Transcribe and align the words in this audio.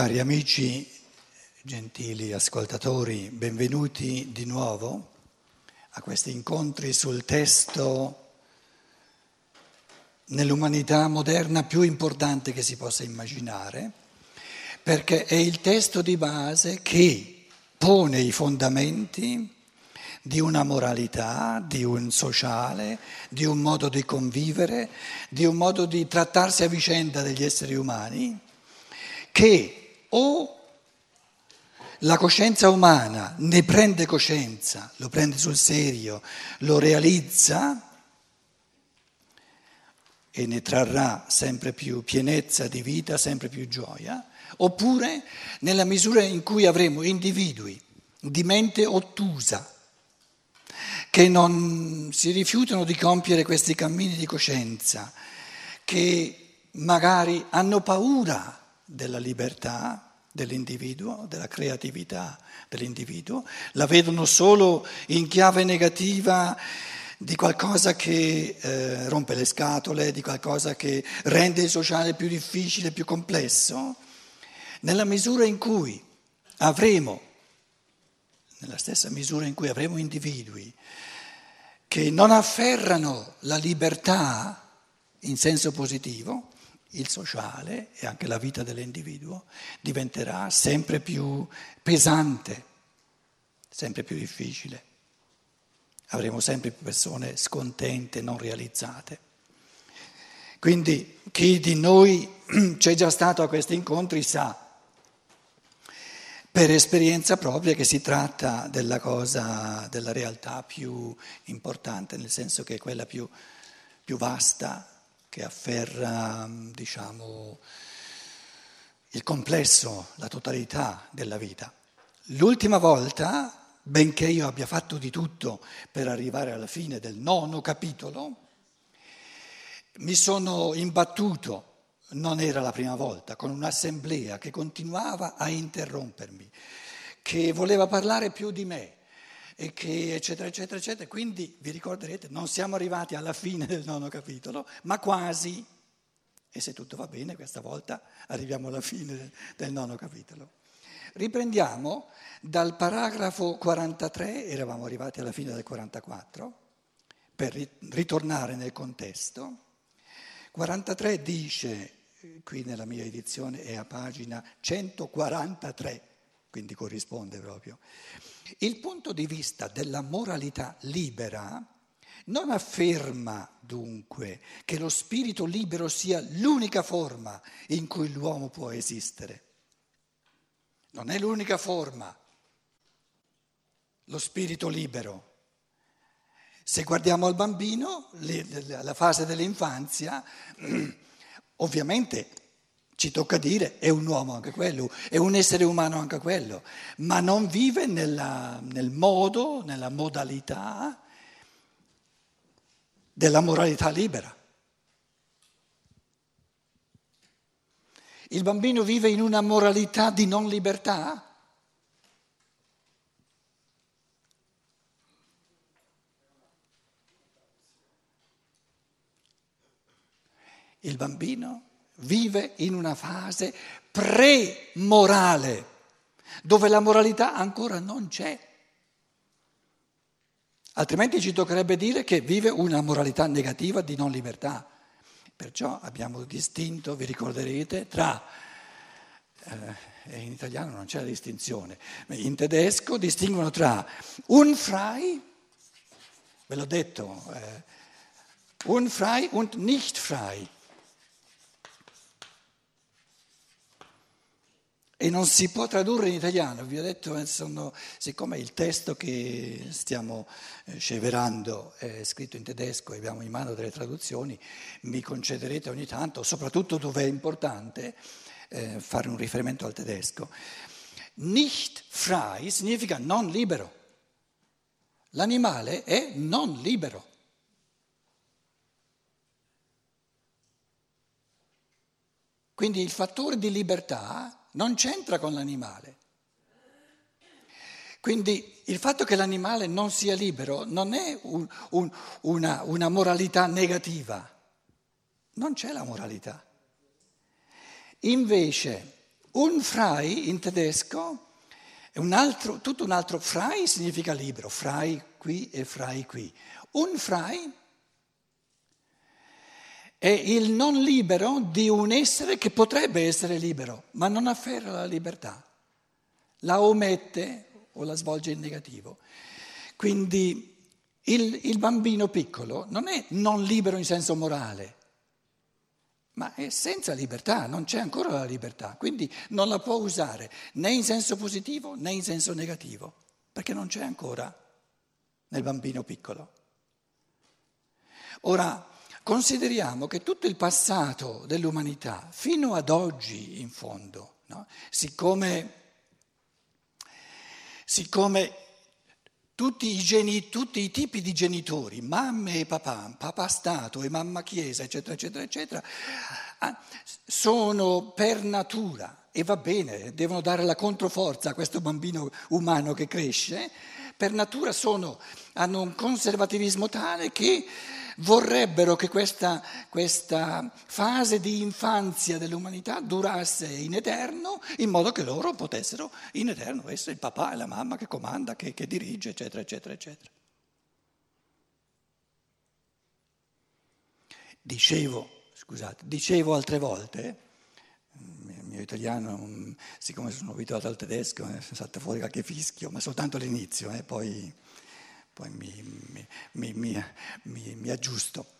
Cari 0.00 0.18
amici, 0.18 0.90
gentili 1.60 2.32
ascoltatori, 2.32 3.28
benvenuti 3.30 4.30
di 4.32 4.46
nuovo 4.46 5.10
a 5.90 6.00
questi 6.00 6.30
incontri 6.30 6.94
sul 6.94 7.26
testo 7.26 8.30
nell'umanità 10.28 11.06
moderna 11.06 11.64
più 11.64 11.82
importante 11.82 12.54
che 12.54 12.62
si 12.62 12.78
possa 12.78 13.02
immaginare, 13.02 13.90
perché 14.82 15.26
è 15.26 15.34
il 15.34 15.60
testo 15.60 16.00
di 16.00 16.16
base 16.16 16.80
che 16.80 17.44
pone 17.76 18.20
i 18.20 18.32
fondamenti 18.32 19.54
di 20.22 20.40
una 20.40 20.62
moralità, 20.62 21.62
di 21.62 21.84
un 21.84 22.10
sociale, 22.10 22.98
di 23.28 23.44
un 23.44 23.58
modo 23.58 23.90
di 23.90 24.02
convivere, 24.06 24.88
di 25.28 25.44
un 25.44 25.56
modo 25.56 25.84
di 25.84 26.08
trattarsi 26.08 26.62
a 26.62 26.68
vicenda 26.68 27.20
degli 27.20 27.44
esseri 27.44 27.74
umani 27.74 28.48
che 29.30 29.79
o 30.10 30.60
la 32.04 32.16
coscienza 32.16 32.70
umana 32.70 33.34
ne 33.38 33.62
prende 33.62 34.06
coscienza, 34.06 34.90
lo 34.96 35.08
prende 35.08 35.36
sul 35.36 35.56
serio, 35.56 36.22
lo 36.60 36.78
realizza 36.78 37.90
e 40.30 40.46
ne 40.46 40.62
trarrà 40.62 41.26
sempre 41.28 41.72
più 41.72 42.02
pienezza 42.02 42.68
di 42.68 42.80
vita, 42.80 43.18
sempre 43.18 43.48
più 43.48 43.68
gioia, 43.68 44.24
oppure 44.58 45.22
nella 45.60 45.84
misura 45.84 46.22
in 46.22 46.42
cui 46.42 46.64
avremo 46.64 47.02
individui 47.02 47.78
di 48.18 48.44
mente 48.44 48.86
ottusa, 48.86 49.74
che 51.10 51.28
non 51.28 52.10
si 52.12 52.30
rifiutano 52.30 52.84
di 52.84 52.96
compiere 52.96 53.42
questi 53.42 53.74
cammini 53.74 54.14
di 54.14 54.26
coscienza, 54.26 55.12
che 55.84 56.60
magari 56.72 57.44
hanno 57.50 57.80
paura 57.80 58.59
della 58.92 59.18
libertà 59.18 60.16
dell'individuo, 60.32 61.26
della 61.28 61.46
creatività 61.46 62.36
dell'individuo, 62.68 63.44
la 63.72 63.86
vedono 63.86 64.24
solo 64.24 64.84
in 65.08 65.28
chiave 65.28 65.62
negativa 65.62 66.56
di 67.16 67.36
qualcosa 67.36 67.94
che 67.94 68.56
eh, 68.60 69.08
rompe 69.08 69.36
le 69.36 69.44
scatole, 69.44 70.10
di 70.10 70.22
qualcosa 70.22 70.74
che 70.74 71.04
rende 71.24 71.62
il 71.62 71.70
sociale 71.70 72.14
più 72.14 72.26
difficile, 72.26 72.90
più 72.90 73.04
complesso, 73.04 73.94
nella 74.80 75.04
misura 75.04 75.44
in 75.44 75.58
cui 75.58 76.02
avremo, 76.58 77.20
nella 78.58 78.78
stessa 78.78 79.08
misura 79.10 79.46
in 79.46 79.54
cui 79.54 79.68
avremo 79.68 79.98
individui 79.98 80.72
che 81.86 82.10
non 82.10 82.30
afferrano 82.32 83.34
la 83.40 83.56
libertà 83.56 84.68
in 85.20 85.36
senso 85.36 85.70
positivo, 85.70 86.49
il 86.90 87.08
sociale 87.08 87.88
e 87.94 88.06
anche 88.06 88.26
la 88.26 88.38
vita 88.38 88.62
dell'individuo 88.62 89.44
diventerà 89.80 90.50
sempre 90.50 91.00
più 91.00 91.46
pesante, 91.82 92.64
sempre 93.68 94.02
più 94.02 94.16
difficile. 94.16 94.84
Avremo 96.08 96.40
sempre 96.40 96.70
più 96.70 96.84
persone 96.84 97.36
scontente, 97.36 98.20
non 98.20 98.38
realizzate. 98.38 99.18
Quindi 100.58 101.20
chi 101.30 101.60
di 101.60 101.74
noi 101.74 102.28
c'è 102.78 102.94
già 102.94 103.10
stato 103.10 103.42
a 103.42 103.48
questi 103.48 103.74
incontri 103.74 104.22
sa 104.22 104.68
per 106.52 106.70
esperienza 106.72 107.36
propria 107.36 107.74
che 107.74 107.84
si 107.84 108.00
tratta 108.00 108.66
della 108.66 108.98
cosa, 108.98 109.86
della 109.88 110.10
realtà 110.10 110.64
più 110.64 111.14
importante, 111.44 112.16
nel 112.16 112.30
senso 112.30 112.64
che 112.64 112.74
è 112.74 112.78
quella 112.78 113.06
più, 113.06 113.28
più 114.04 114.18
vasta, 114.18 114.99
che 115.30 115.44
afferra 115.44 116.46
diciamo, 116.50 117.60
il 119.10 119.22
complesso, 119.22 120.08
la 120.16 120.26
totalità 120.26 121.06
della 121.10 121.38
vita. 121.38 121.72
L'ultima 122.34 122.78
volta, 122.78 123.76
benché 123.80 124.26
io 124.26 124.48
abbia 124.48 124.66
fatto 124.66 124.98
di 124.98 125.08
tutto 125.08 125.64
per 125.90 126.08
arrivare 126.08 126.50
alla 126.50 126.66
fine 126.66 126.98
del 126.98 127.14
nono 127.14 127.60
capitolo, 127.60 128.48
mi 129.98 130.14
sono 130.14 130.74
imbattuto, 130.74 131.66
non 132.10 132.40
era 132.40 132.60
la 132.60 132.72
prima 132.72 132.96
volta, 132.96 133.36
con 133.36 133.50
un'assemblea 133.50 134.36
che 134.38 134.50
continuava 134.50 135.36
a 135.36 135.48
interrompermi, 135.48 136.50
che 137.22 137.52
voleva 137.52 137.86
parlare 137.86 138.32
più 138.32 138.50
di 138.50 138.64
me 138.64 138.96
e 139.60 139.74
che 139.74 140.14
eccetera 140.14 140.48
eccetera 140.48 140.78
eccetera. 140.78 141.06
Quindi 141.06 141.58
vi 141.60 141.70
ricorderete, 141.70 142.28
non 142.30 142.48
siamo 142.48 142.76
arrivati 142.76 143.14
alla 143.14 143.34
fine 143.34 143.66
del 143.66 143.84
nono 143.84 144.08
capitolo, 144.08 144.66
ma 144.84 144.98
quasi. 144.98 145.62
E 146.50 146.60
se 146.62 146.72
tutto 146.72 146.96
va 146.96 147.06
bene, 147.06 147.34
questa 147.34 147.60
volta 147.60 148.02
arriviamo 148.28 148.68
alla 148.68 148.80
fine 148.80 149.30
del 149.56 149.70
nono 149.70 149.96
capitolo. 149.96 150.52
Riprendiamo 151.12 152.08
dal 152.40 152.74
paragrafo 152.74 153.58
43, 153.58 154.46
eravamo 154.46 154.86
arrivati 154.86 155.20
alla 155.20 155.30
fine 155.30 155.52
del 155.52 155.62
44, 155.62 156.58
per 157.36 157.54
ritornare 157.90 158.56
nel 158.56 158.72
contesto. 158.72 159.58
43 160.52 161.20
dice, 161.20 161.94
qui 162.44 162.64
nella 162.64 162.86
mia 162.86 163.04
edizione 163.04 163.62
è 163.62 163.76
a 163.76 163.84
pagina 163.84 164.42
143, 164.60 166.02
quindi 166.48 166.74
corrisponde 166.74 167.38
proprio. 167.40 167.78
Il 168.58 168.78
punto 168.78 169.12
di 169.12 169.26
vista 169.26 169.68
della 169.68 170.02
moralità 170.02 170.76
libera 170.80 171.64
non 172.26 172.50
afferma 172.50 173.48
dunque 173.60 174.40
che 174.64 174.78
lo 174.78 174.88
spirito 174.88 175.44
libero 175.44 175.88
sia 175.88 176.20
l'unica 176.20 176.82
forma 176.82 177.40
in 177.68 177.86
cui 177.86 178.12
l'uomo 178.12 178.48
può 178.48 178.70
esistere. 178.70 179.44
Non 180.92 181.10
è 181.10 181.18
l'unica 181.18 181.56
forma, 181.56 182.16
lo 184.04 184.18
spirito 184.18 184.68
libero. 184.68 185.28
Se 186.64 186.82
guardiamo 186.82 187.26
al 187.26 187.34
bambino, 187.34 188.10
la 188.20 188.94
fase 188.94 189.24
dell'infanzia, 189.24 190.22
ovviamente 191.56 192.30
ci 193.00 193.10
tocca 193.10 193.38
dire, 193.38 193.78
è 193.78 193.88
un 193.88 194.06
uomo 194.06 194.34
anche 194.34 194.50
quello, 194.50 194.90
è 195.08 195.16
un 195.16 195.34
essere 195.34 195.64
umano 195.64 195.98
anche 195.98 196.18
quello, 196.18 196.62
ma 196.98 197.20
non 197.20 197.46
vive 197.46 197.86
nella, 197.86 198.60
nel 198.62 198.90
modo, 198.90 199.62
nella 199.64 199.88
modalità 199.88 201.00
della 203.10 203.40
moralità 203.40 203.88
libera. 203.88 204.36
Il 208.28 208.42
bambino 208.42 208.82
vive 208.82 209.08
in 209.08 209.22
una 209.22 209.40
moralità 209.40 210.10
di 210.10 210.26
non 210.26 210.46
libertà? 210.46 211.24
Il 220.80 220.98
bambino 220.98 221.69
vive 222.00 222.52
in 222.56 222.74
una 222.74 222.94
fase 222.94 223.54
pre-morale, 223.90 225.66
dove 226.42 226.68
la 226.68 226.80
moralità 226.80 227.34
ancora 227.34 227.78
non 227.78 228.08
c'è. 228.08 228.38
Altrimenti 230.74 231.20
ci 231.20 231.32
toccherebbe 231.32 231.76
dire 231.76 232.04
che 232.04 232.20
vive 232.20 232.48
una 232.48 232.80
moralità 232.80 233.26
negativa 233.26 233.80
di 233.80 233.96
non 233.96 234.10
libertà. 234.10 234.68
Perciò 235.34 235.78
abbiamo 235.80 236.22
distinto, 236.24 236.94
vi 236.94 237.06
ricorderete, 237.06 237.88
tra, 237.88 238.22
eh, 239.44 240.18
in 240.18 240.32
italiano 240.32 240.72
non 240.72 240.84
c'è 240.84 240.98
la 240.98 241.06
distinzione, 241.06 241.78
in 242.08 242.36
tedesco 242.36 242.98
distinguono 242.98 243.50
tra 243.50 243.86
un 244.26 244.54
frei, 244.54 245.20
ve 246.46 246.54
l'ho 246.54 246.66
detto, 246.66 247.22
eh, 247.34 247.62
un 248.66 248.88
frei 248.88 249.28
und 249.32 249.54
nicht 249.54 249.96
frei. 249.96 250.48
E 255.02 255.08
non 255.08 255.24
si 255.24 255.48
può 255.48 255.66
tradurre 255.66 256.08
in 256.08 256.14
italiano. 256.14 256.62
Vi 256.66 256.78
ho 256.78 256.82
detto, 256.82 257.16
eh, 257.16 257.24
sono, 257.24 257.72
siccome 257.96 258.36
il 258.36 258.52
testo 258.52 258.96
che 258.96 259.68
stiamo 259.70 260.28
eh, 260.66 260.76
sceverando 260.76 261.72
è 261.78 262.04
scritto 262.04 262.36
in 262.36 262.42
tedesco 262.42 262.92
e 262.92 262.98
abbiamo 262.98 263.22
in 263.22 263.30
mano 263.30 263.54
delle 263.54 263.70
traduzioni, 263.70 264.38
mi 264.82 265.00
concederete 265.00 265.70
ogni 265.70 265.86
tanto, 265.86 266.22
soprattutto 266.22 266.76
dove 266.76 267.02
è 267.02 267.06
importante, 267.06 267.94
eh, 268.50 268.78
fare 268.78 269.08
un 269.08 269.16
riferimento 269.16 269.64
al 269.64 269.72
tedesco. 269.72 270.28
Nicht 271.14 271.82
frei 271.88 272.50
significa 272.50 272.98
non 272.98 273.28
libero. 273.28 273.72
L'animale 275.12 275.82
è 275.84 276.12
non 276.16 276.60
libero. 276.60 277.06
Quindi 282.52 282.82
il 282.82 282.90
fattore 282.90 283.38
di 283.38 283.50
libertà 283.50 284.34
non 284.52 284.74
c'entra 284.74 285.18
con 285.18 285.32
l'animale. 285.34 285.96
Quindi 288.00 288.62
il 288.66 288.78
fatto 288.78 289.04
che 289.04 289.16
l'animale 289.16 289.66
non 289.66 289.90
sia 289.90 290.14
libero 290.14 290.64
non 290.64 290.94
è 290.94 291.18
un, 291.22 291.46
un, 291.70 291.90
una, 292.22 292.62
una 292.64 292.88
moralità 292.88 293.46
negativa, 293.46 294.28
non 295.34 295.52
c'è 295.52 295.72
la 295.72 295.84
moralità. 295.84 296.44
Invece 298.00 298.96
Un 299.32 299.60
frei 299.60 300.28
in 300.28 300.40
tedesco 300.40 301.28
un 301.94 302.12
altro, 302.12 302.60
tutto 302.60 302.84
un 302.84 302.92
altro, 302.92 303.18
frei 303.18 303.66
significa 303.66 304.12
libero, 304.12 304.48
frei 304.48 305.00
qui 305.18 305.50
e 305.50 305.64
frei 305.64 306.06
qui. 306.06 306.32
Un 306.72 306.96
frei 306.96 307.52
è 310.02 310.08
il 310.08 310.50
non 310.52 310.82
libero 310.82 311.40
di 311.40 311.68
un 311.68 311.92
essere 311.92 312.38
che 312.38 312.50
potrebbe 312.50 313.06
essere 313.06 313.36
libero, 313.36 313.82
ma 313.92 314.08
non 314.08 314.28
afferra 314.28 314.70
la 314.70 314.86
libertà, 314.86 315.44
la 316.38 316.62
omette 316.62 317.66
o 317.72 317.84
la 317.84 317.94
svolge 317.94 318.30
in 318.30 318.40
negativo. 318.40 318.96
Quindi 319.76 320.56
il, 321.02 321.40
il 321.42 321.58
bambino 321.58 322.08
piccolo 322.08 322.64
non 322.70 322.88
è 322.88 323.04
non 323.08 323.42
libero 323.42 323.76
in 323.76 323.84
senso 323.84 324.16
morale, 324.16 324.76
ma 326.12 326.32
è 326.34 326.48
senza 326.48 326.94
libertà, 326.94 327.46
non 327.46 327.64
c'è 327.64 327.78
ancora 327.78 328.08
la 328.08 328.24
libertà, 328.24 328.76
quindi 328.78 329.12
non 329.28 329.48
la 329.48 329.58
può 329.58 329.74
usare 329.74 330.30
né 330.54 330.72
in 330.72 330.82
senso 330.82 331.16
positivo 331.16 331.74
né 331.74 331.92
in 331.92 332.02
senso 332.02 332.32
negativo, 332.32 332.94
perché 333.30 333.52
non 333.52 333.66
c'è 333.66 333.82
ancora 333.82 334.34
nel 335.28 335.42
bambino 335.42 335.82
piccolo. 335.84 336.32
Ora, 338.22 338.69
consideriamo 339.10 339.88
che 339.88 340.04
tutto 340.04 340.28
il 340.28 340.36
passato 340.36 341.24
dell'umanità, 341.26 342.06
fino 342.12 342.54
ad 342.54 342.70
oggi 342.70 343.40
in 343.40 343.50
fondo, 343.50 344.18
no? 344.26 344.46
siccome, 344.70 345.52
siccome 347.64 348.32
tutti 349.34 349.66
i, 349.66 349.78
geni, 349.78 350.28
tutti 350.28 350.60
i, 350.60 350.70
tipi 350.70 351.02
di 351.02 351.12
genitori, 351.12 351.80
mamme 351.80 352.38
e 352.38 352.46
papà, 352.46 352.94
papà 352.96 353.26
Stato 353.26 353.82
e 353.82 353.88
mamma 353.88 354.22
Chiesa, 354.22 354.62
eccetera, 354.62 354.94
eccetera, 354.94 355.24
eccetera, 355.24 355.62
ah, 356.38 356.56
sono 357.04 357.90
per 357.90 358.22
natura, 358.22 359.08
e 359.10 359.24
va 359.24 359.36
bene, 359.36 359.92
devono 359.92 360.20
dare 360.20 360.44
la 360.44 360.54
controforza 360.54 361.30
a 361.30 361.34
questo 361.34 361.60
bambino 361.60 362.12
umano 362.28 362.74
che 362.74 362.86
cresce, 362.86 363.50
per 363.96 364.12
natura 364.12 364.52
sono, 364.52 365.00
hanno 365.32 365.62
un 365.62 365.74
conservativismo 365.74 366.68
tale 366.68 367.10
che 367.10 367.44
vorrebbero 368.00 368.76
che 368.76 368.88
questa, 368.88 369.42
questa, 369.68 370.50
fase 370.54 371.20
di 371.20 371.40
infanzia 371.40 372.18
dell'umanità 372.18 372.80
durasse 372.80 373.46
in 373.46 373.74
eterno, 373.74 374.40
in 374.58 374.70
modo 374.70 374.92
che 374.92 375.02
loro 375.02 375.32
potessero 375.34 375.90
in 376.12 376.28
eterno 376.28 376.68
essere 376.68 376.92
il 376.92 376.98
papà 376.98 377.32
e 377.32 377.36
la 377.36 377.46
mamma 377.46 377.76
che 377.76 377.86
comanda, 377.86 378.36
che, 378.36 378.54
che 378.54 378.66
dirige, 378.66 379.10
eccetera, 379.10 379.40
eccetera, 379.40 379.74
eccetera. 379.74 380.10
Dicevo, 384.42 385.08
scusate, 385.34 385.84
dicevo 385.86 386.34
altre 386.34 386.58
volte, 386.58 387.28
il 387.98 388.44
mio 388.44 388.60
italiano, 388.60 389.54
siccome 389.78 390.10
sono 390.10 390.32
abituato 390.32 390.66
al 390.66 390.76
tedesco, 390.76 391.26
è 391.26 391.40
salta 391.40 391.78
fuori 391.78 391.98
qualche 391.98 392.22
fischio, 392.22 392.70
ma 392.70 392.80
soltanto 392.80 393.16
all'inizio, 393.18 393.70
eh, 393.70 393.82
poi 393.82 394.32
poi 395.20 395.28
mi, 395.28 396.06
mi, 396.32 396.54
mi, 396.54 397.54
mi, 397.54 397.68
aggiusto. 397.68 398.38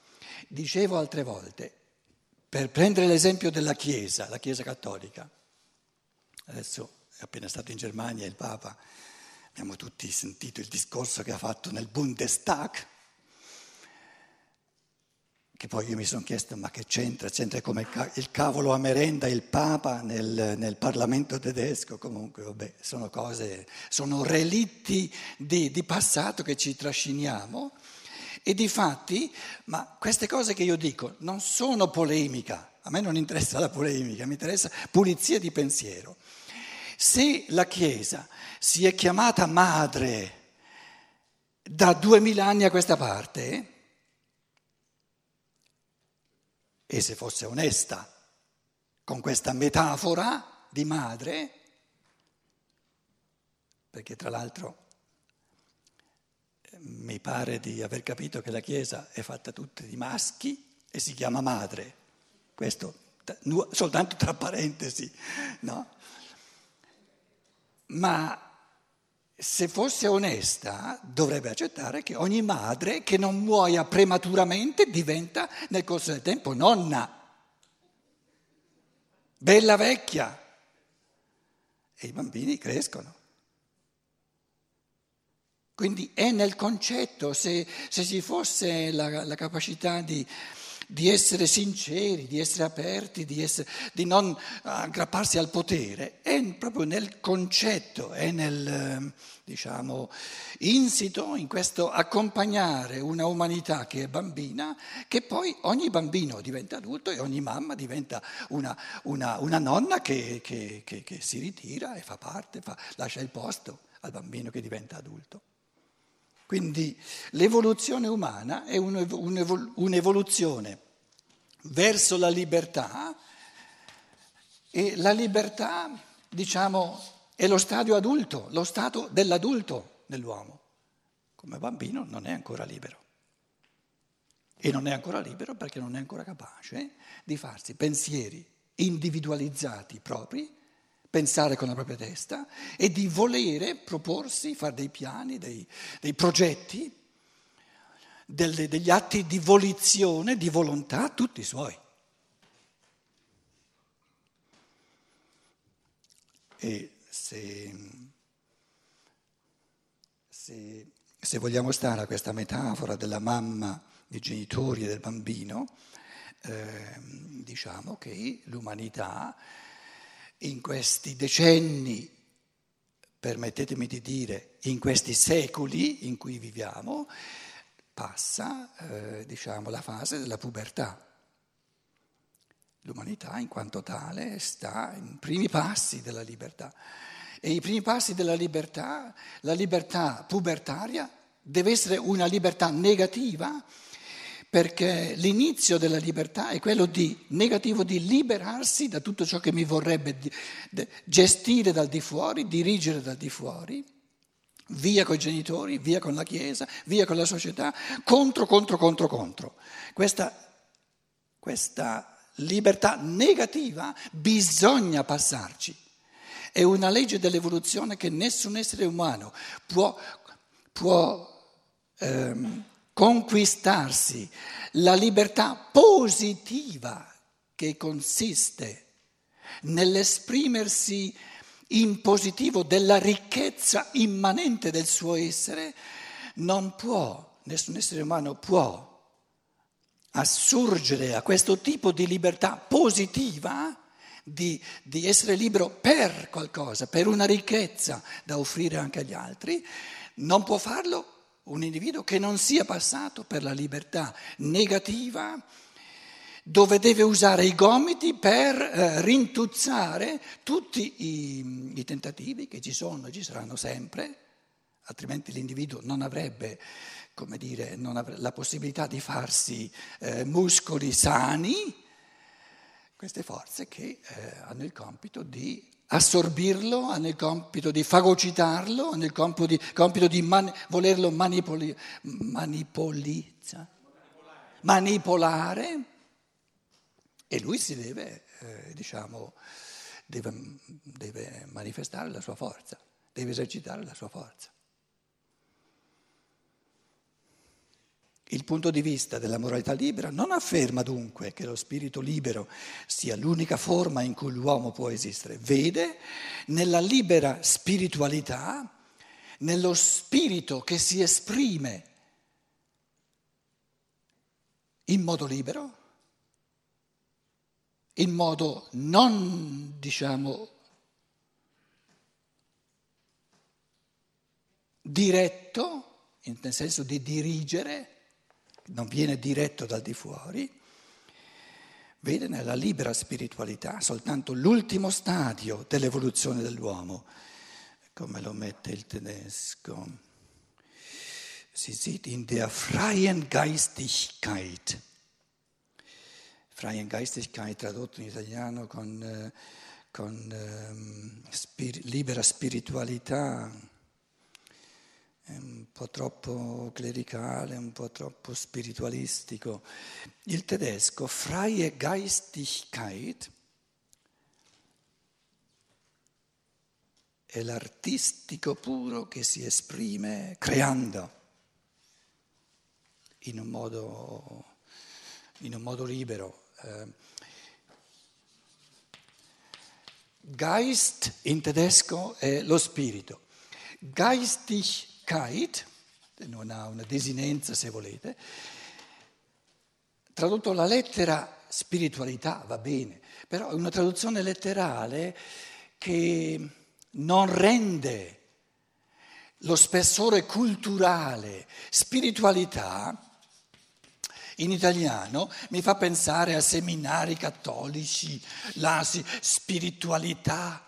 Dicevo 0.49 0.97
altre 0.97 1.23
volte, 1.23 1.71
per 2.49 2.71
prendere 2.71 3.07
l'esempio 3.07 3.51
della 3.51 3.75
Chiesa, 3.75 4.31
la 4.31 4.39
Chiesa 4.39 4.63
cattolica, 4.63 5.29
adesso 6.47 7.01
è 7.19 7.21
appena 7.21 7.49
stato 7.49 7.71
in 7.71 7.77
Germania 7.77 8.25
il 8.25 8.35
Papa, 8.35 8.75
abbiamo 9.51 9.77
tutti 9.77 10.11
sentito 10.11 10.61
il 10.61 10.69
discorso 10.69 11.23
che 11.23 11.33
ha 11.33 11.39
fatto 11.39 11.71
nel 11.71 11.87
Bundestag, 11.87 12.87
che 15.61 15.69
poi 15.69 15.91
io 15.91 15.97
mi 15.97 16.07
sono 16.07 16.23
chiesto 16.23 16.57
ma 16.57 16.71
che 16.71 16.87
c'entra, 16.87 17.29
c'entra 17.29 17.61
come 17.61 17.87
il 18.15 18.31
cavolo 18.31 18.73
a 18.73 18.79
merenda 18.79 19.29
il 19.29 19.43
Papa 19.43 20.01
nel, 20.01 20.55
nel 20.57 20.79
Parlamento 20.79 21.39
tedesco, 21.39 21.99
comunque 21.99 22.45
vabbè, 22.45 22.73
sono 22.81 23.11
cose, 23.11 23.67
sono 23.91 24.25
relitti 24.25 25.13
di, 25.37 25.71
di 25.71 25.85
passato 25.85 26.43
che 26.43 26.57
ci 26.57 26.75
trasciniamo 26.75 27.73
e 28.43 28.55
di 28.55 28.69
fatti, 28.69 29.31
ma 29.65 29.99
queste 29.99 30.27
cose 30.27 30.55
che 30.55 30.63
io 30.63 30.77
dico 30.77 31.17
non 31.19 31.41
sono 31.41 31.91
polemica, 31.91 32.77
a 32.81 32.89
me 32.89 33.03
non 33.03 33.19
interessa 33.19 33.59
la 33.59 33.69
polemica, 33.69 34.25
mi 34.25 34.33
interessa 34.33 34.71
pulizia 34.91 35.39
di 35.39 35.51
pensiero. 35.51 36.17
Se 36.97 37.45
la 37.49 37.67
Chiesa 37.67 38.27
si 38.59 38.87
è 38.87 38.95
chiamata 38.95 39.45
madre 39.45 40.53
da 41.63 41.93
duemila 41.93 42.47
anni 42.47 42.65
a 42.65 42.71
questa 42.71 42.97
parte, 42.97 43.80
e 46.93 47.01
se 47.01 47.15
fosse 47.15 47.47
onesta 47.47 48.13
con 49.05 49.21
questa 49.21 49.53
metafora 49.53 50.67
di 50.69 50.85
madre, 50.85 51.53
perché 53.89 54.17
tra 54.17 54.29
l'altro 54.29 54.87
eh, 56.63 56.79
mi 56.81 57.21
pare 57.21 57.61
di 57.61 57.81
aver 57.81 58.03
capito 58.03 58.43
che 58.43 58.51
la 58.51 58.59
Chiesa 58.59 59.09
è 59.13 59.23
fatta 59.23 59.53
tutta 59.53 59.85
di 59.85 59.97
maschi 59.97 60.81
e 60.91 60.99
si 60.99 61.15
chiama 61.15 61.41
madre, 61.41 61.95
questo 62.57 62.93
soltanto 63.71 64.17
tra 64.17 64.35
parentesi, 64.35 65.09
no? 65.61 65.91
Ma 67.87 68.50
se 69.41 69.69
fosse 69.69 70.07
onesta, 70.07 71.01
dovrebbe 71.03 71.49
accettare 71.49 72.03
che 72.03 72.15
ogni 72.15 72.43
madre 72.43 73.03
che 73.03 73.17
non 73.17 73.39
muoia 73.39 73.87
prematuramente 73.87 74.91
diventa 74.91 75.49
nel 75.71 75.83
corso 75.83 76.11
del 76.11 76.21
tempo 76.21 76.53
nonna, 76.53 77.11
bella 79.39 79.77
vecchia, 79.77 80.39
e 81.97 82.07
i 82.07 82.13
bambini 82.13 82.59
crescono. 82.59 83.15
Quindi 85.75 86.11
è 86.13 86.31
nel 86.33 86.55
concetto, 86.55 87.33
se, 87.33 87.67
se 87.89 88.05
ci 88.05 88.21
fosse 88.21 88.93
la, 88.93 89.25
la 89.25 89.35
capacità 89.37 90.03
di 90.03 90.27
di 90.91 91.09
essere 91.09 91.47
sinceri, 91.47 92.27
di 92.27 92.41
essere 92.41 92.65
aperti, 92.65 93.25
di, 93.25 93.41
essere, 93.41 93.71
di 93.93 94.05
non 94.05 94.37
aggrapparsi 94.63 95.39
al 95.39 95.49
potere, 95.49 96.21
è 96.21 96.43
proprio 96.55 96.83
nel 96.85 97.21
concetto, 97.21 98.11
è 98.11 98.33
nel, 98.33 99.13
diciamo, 99.45 100.11
insito 100.61 101.37
in 101.37 101.47
questo 101.47 101.91
accompagnare 101.91 102.99
una 102.99 103.27
umanità 103.27 103.87
che 103.87 104.03
è 104.03 104.09
bambina, 104.09 104.77
che 105.07 105.23
poi 105.23 105.55
ogni 105.63 105.91
bambino 105.91 106.41
diventa 106.41 106.79
adulto 106.79 107.13
e 107.13 107.21
ogni 107.21 107.41
mamma 107.41 107.77
diventa 107.77 108.21
una, 108.49 108.77
una, 109.05 109.39
una 109.39 109.61
nonna 109.61 110.03
che, 110.03 110.41
che, 110.43 110.83
che, 110.85 111.05
che, 111.05 111.21
si 111.21 111.39
ritira 111.39 111.95
e 111.95 112.01
fa 112.01 112.17
parte, 112.17 112.61
fa, 112.61 112.77
lascia 112.97 113.21
il 113.21 113.29
posto 113.29 113.83
al 114.01 114.11
bambino 114.11 114.51
che 114.51 114.61
diventa 114.61 114.97
adulto. 114.97 115.43
Quindi 116.47 117.01
l'evoluzione 117.31 118.09
umana 118.09 118.65
è 118.65 118.77
un'evoluzione 118.77 120.89
verso 121.63 122.17
la 122.17 122.29
libertà 122.29 123.17
e 124.71 124.97
la 124.97 125.13
libertà, 125.13 125.91
diciamo, 126.29 127.01
è 127.35 127.47
lo 127.47 127.59
stadio 127.59 127.97
adulto, 127.97 128.49
lo 128.51 128.65
stato 128.65 129.09
dell'adulto 129.11 130.05
nell'uomo. 130.07 130.61
Come 131.35 131.59
bambino 131.59 132.05
non 132.05 132.27
è 132.27 132.33
ancora 132.33 132.65
libero. 132.65 132.99
E 134.57 134.71
non 134.71 134.87
è 134.87 134.93
ancora 134.93 135.21
libero 135.21 135.55
perché 135.55 135.81
non 135.81 135.97
è 135.97 135.99
ancora 135.99 136.23
capace 136.23 136.97
di 137.25 137.37
farsi 137.37 137.75
pensieri 137.75 138.47
individualizzati 138.75 140.01
propri 140.01 140.59
pensare 141.11 141.57
con 141.57 141.67
la 141.67 141.75
propria 141.75 141.97
testa 141.97 142.47
e 142.77 142.91
di 142.91 143.09
volere 143.09 143.75
proporsi, 143.75 144.55
fare 144.55 144.75
dei 144.75 144.91
piani, 144.91 145.39
dei, 145.39 145.67
dei 146.01 146.15
progetti, 146.15 147.00
delle, 148.33 148.69
degli 148.69 148.91
atti 148.91 149.27
di 149.27 149.39
volizione, 149.39 150.37
di 150.37 150.49
volontà, 150.49 151.09
tutti 151.11 151.43
suoi. 151.43 151.77
E 156.59 156.93
se, 157.09 157.75
se, 160.29 160.87
se 161.19 161.39
vogliamo 161.39 161.73
stare 161.73 162.03
a 162.03 162.07
questa 162.07 162.33
metafora 162.33 162.97
della 162.97 163.19
mamma, 163.19 163.83
dei 164.07 164.21
genitori 164.21 164.85
e 164.85 164.89
del 164.89 165.01
bambino, 165.01 165.67
eh, 166.43 166.97
diciamo 167.01 167.97
che 167.97 168.41
l'umanità 168.45 169.37
in 170.39 170.61
questi 170.61 171.17
decenni, 171.17 172.19
permettetemi 173.19 173.87
di 173.87 174.01
dire, 174.01 174.57
in 174.63 174.79
questi 174.79 175.13
secoli 175.13 176.07
in 176.07 176.17
cui 176.17 176.39
viviamo, 176.39 177.07
passa 178.01 178.71
eh, 178.79 179.27
diciamo, 179.27 179.69
la 179.69 179.83
fase 179.83 180.19
della 180.19 180.39
pubertà. 180.39 181.07
L'umanità 182.85 183.39
in 183.39 183.47
quanto 183.47 183.83
tale 183.83 184.39
sta 184.39 184.95
in 184.97 185.19
primi 185.19 185.51
passi 185.51 186.01
della 186.01 186.23
libertà 186.23 186.73
e 187.41 187.51
i 187.51 187.61
primi 187.61 187.83
passi 187.83 188.15
della 188.15 188.33
libertà, 188.33 189.13
la 189.43 189.53
libertà 189.53 190.25
pubertaria 190.27 191.11
deve 191.43 191.73
essere 191.73 191.99
una 191.99 192.25
libertà 192.25 192.71
negativa 192.71 193.63
perché 194.49 195.13
l'inizio 195.17 195.77
della 195.77 195.99
libertà 195.99 196.49
è 196.49 196.59
quello 196.59 196.87
di 196.87 197.27
negativo 197.29 197.85
di 197.85 198.07
liberarsi 198.07 198.89
da 198.89 199.01
tutto 199.01 199.27
ciò 199.27 199.41
che 199.41 199.53
mi 199.53 199.65
vorrebbe 199.65 200.19
gestire 201.05 201.71
dal 201.71 201.89
di 201.89 202.01
fuori, 202.01 202.49
dirigere 202.49 203.03
dal 203.03 203.17
di 203.17 203.29
fuori, 203.29 203.85
via 204.71 205.05
con 205.05 205.15
i 205.15 205.19
genitori, 205.19 205.79
via 205.79 205.99
con 205.99 206.15
la 206.15 206.23
Chiesa, 206.23 206.67
via 206.85 207.07
con 207.07 207.17
la 207.17 207.25
società, 207.25 207.75
contro, 208.05 208.47
contro, 208.47 208.77
contro, 208.77 209.07
contro. 209.07 209.55
Questa, 209.93 210.35
questa 211.39 212.17
libertà 212.37 212.97
negativa 213.01 213.95
bisogna 214.11 215.05
passarci. 215.05 215.77
È 216.53 216.63
una 216.63 216.91
legge 216.91 217.19
dell'evoluzione 217.19 217.97
che 217.97 218.11
nessun 218.11 218.57
essere 218.57 218.85
umano 218.85 219.33
può, 219.67 219.97
può 220.73 221.29
ehm, 221.99 222.65
conquistarsi 222.93 224.29
la 224.73 224.95
libertà 224.95 225.55
positiva 225.55 227.07
che 227.55 227.77
consiste 227.77 228.87
nell'esprimersi 229.63 231.15
in 231.73 232.01
positivo 232.01 232.63
della 232.63 232.99
ricchezza 232.99 233.89
immanente 233.93 234.71
del 234.71 234.87
suo 234.87 235.15
essere, 235.15 235.75
non 236.37 236.75
può, 236.77 237.39
nessun 237.45 237.77
essere 237.77 238.03
umano 238.03 238.35
può 238.35 238.89
assurgere 240.13 241.15
a 241.15 241.23
questo 241.23 241.59
tipo 241.59 241.93
di 241.93 242.07
libertà 242.07 242.57
positiva, 242.57 243.77
di, 244.25 244.61
di 244.83 245.07
essere 245.07 245.35
libero 245.35 245.69
per 245.69 246.29
qualcosa, 246.31 246.87
per 246.87 247.07
una 247.07 247.25
ricchezza 247.25 248.03
da 248.25 248.39
offrire 248.39 248.77
anche 248.77 249.01
agli 249.01 249.15
altri, 249.15 249.65
non 250.17 250.43
può 250.43 250.59
farlo 250.59 251.19
un 251.45 251.63
individuo 251.63 252.05
che 252.05 252.19
non 252.19 252.39
sia 252.39 252.65
passato 252.65 253.25
per 253.25 253.43
la 253.43 253.53
libertà 253.53 254.15
negativa, 254.39 255.41
dove 256.45 256.79
deve 256.79 257.03
usare 257.03 257.45
i 257.45 257.55
gomiti 257.55 258.15
per 258.15 258.61
eh, 258.61 259.03
rintuzzare 259.03 260.21
tutti 260.43 260.95
i, 260.99 261.73
i, 261.75 261.85
tentativi 261.85 262.49
che 262.49 262.61
ci 262.61 262.73
sono 262.73 263.07
e 263.07 263.13
ci 263.13 263.23
saranno 263.23 263.57
sempre, 263.57 264.17
altrimenti 264.85 265.33
l'individuo 265.33 265.81
non 265.83 266.03
avrebbe, 266.03 266.59
dire, 267.37 267.77
non 267.77 267.97
avrebbe 267.97 268.21
la 268.21 268.33
possibilità 268.33 268.87
di 268.87 269.01
farsi 269.01 269.71
eh, 270.01 270.25
muscoli 270.25 270.93
sani, 270.93 271.75
queste 272.97 273.23
forze 273.23 273.67
che 273.69 274.01
eh, 274.03 274.37
hanno 274.45 274.65
il 274.65 274.73
compito 274.73 275.23
di 275.23 275.69
assorbirlo, 275.93 276.91
hanno 276.91 277.09
il 277.09 277.17
compito 277.17 277.71
di 277.71 277.83
fagocitarlo, 277.83 278.91
hanno 278.91 279.05
il 279.05 279.13
compito 279.13 279.47
di, 279.47 279.61
compito 279.73 280.07
di 280.07 280.23
man, 280.23 280.53
volerlo 280.69 281.11
manipoli, 281.11 281.75
manipolizza, 282.03 283.67
manipolare 284.63 285.85
e 287.33 287.39
lui 287.39 287.59
si 287.59 287.77
deve, 287.77 288.25
eh, 288.41 288.75
diciamo, 288.75 289.35
deve, 290.05 290.33
deve 290.83 291.47
manifestare 291.47 292.11
la 292.11 292.21
sua 292.21 292.35
forza, 292.35 292.77
deve 293.13 293.31
esercitare 293.31 293.85
la 293.85 293.95
sua 293.95 294.09
forza. 294.09 294.51
Il 298.25 298.43
punto 298.43 298.73
di 298.73 298.83
vista 298.83 299.21
della 299.21 299.39
moralità 299.39 299.75
libera 299.75 300.11
non 300.11 300.33
afferma 300.33 300.83
dunque 300.83 301.33
che 301.33 301.45
lo 301.45 301.55
spirito 301.55 302.01
libero 302.01 302.49
sia 302.89 303.15
l'unica 303.15 303.57
forma 303.57 304.03
in 304.03 304.15
cui 304.15 304.33
l'uomo 304.33 304.73
può 304.73 304.91
esistere, 304.91 305.39
vede 305.39 305.99
nella 306.47 306.81
libera 306.81 307.45
spiritualità, 307.45 308.69
nello 309.39 309.75
spirito 309.75 310.63
che 310.63 310.79
si 310.79 311.01
esprime 311.01 311.85
in 314.87 315.03
modo 315.03 315.27
libero, 315.27 315.79
in 318.01 318.13
modo 318.13 318.69
non, 318.73 319.75
diciamo, 319.79 320.49
diretto, 324.81 325.85
nel 326.23 326.53
senso 326.53 326.83
di 326.83 327.03
dirigere, 327.03 327.97
non 328.69 328.87
viene 328.87 329.19
diretto 329.19 329.67
dal 329.67 329.83
di 329.83 329.93
fuori, 329.93 330.51
vede 332.01 332.29
nella 332.29 332.55
libera 332.55 332.95
spiritualità 332.95 333.81
soltanto 333.81 334.33
l'ultimo 334.33 334.89
stadio 334.89 335.67
dell'evoluzione 335.69 336.41
dell'uomo, 336.41 337.05
come 337.93 338.21
lo 338.23 338.33
mette 338.33 338.71
il 338.71 338.87
tedesco. 338.87 340.09
Si 341.53 341.75
sieht 341.75 342.07
in 342.07 342.25
der 342.25 342.49
freien 342.49 343.27
Geistigkeit. 343.29 344.81
Freien 346.61 346.89
Geistigkeit 346.89 347.57
tradotto 347.57 348.03
in 348.03 348.09
italiano 348.09 348.67
con, 348.67 349.03
eh, 349.03 349.33
con 349.91 350.13
um, 350.31 351.23
spir- 351.31 351.83
libera 351.85 352.21
spiritualità 352.21 353.51
è 355.23 355.37
un 355.39 355.65
po' 355.73 355.89
troppo 355.89 356.71
clericale, 356.75 357.57
un 357.57 357.73
po' 357.73 357.91
troppo 357.91 358.35
spiritualistico. 358.35 359.63
Il 360.25 360.45
tedesco, 360.45 361.07
freie 361.07 361.79
Geistigkeit, 361.79 363.31
è 367.25 367.41
l'artistico 367.41 368.55
puro 368.55 369.09
che 369.09 369.23
si 369.23 369.47
esprime 369.47 370.37
creando 370.39 371.11
in 373.21 373.39
un 373.39 373.49
modo, 373.49 374.45
in 375.39 375.55
un 375.55 375.63
modo 375.63 375.85
libero. 375.87 376.40
Eh, 376.63 376.87
Geist 380.21 381.15
in 381.23 381.41
tedesco 381.41 382.15
è 382.19 382.43
lo 382.43 382.57
spirito. 382.59 383.23
Geistig 383.79 384.65
Kite, 385.05 385.65
non 386.27 386.51
ha 386.51 386.69
una 386.69 386.85
desinenza 386.85 387.55
se 387.55 387.71
volete, 387.71 388.17
tradotto 390.13 390.53
la 390.53 390.67
lettera 390.67 391.39
spiritualità 391.49 392.45
va 392.47 392.59
bene, 392.59 393.01
però 393.27 393.51
è 393.51 393.55
una 393.55 393.71
traduzione 393.71 394.23
letterale 394.23 395.17
che 395.79 396.49
non 396.91 397.35
rende 397.35 398.21
lo 399.39 399.57
spessore 399.57 400.27
culturale, 400.27 401.49
spiritualità, 401.71 403.10
in 404.43 404.51
italiano 404.51 405.31
mi 405.51 405.63
fa 405.63 405.77
pensare 405.77 406.35
a 406.35 406.41
seminari 406.41 407.17
cattolici, 407.17 408.21
la 408.55 408.87
spiritualità 409.21 410.65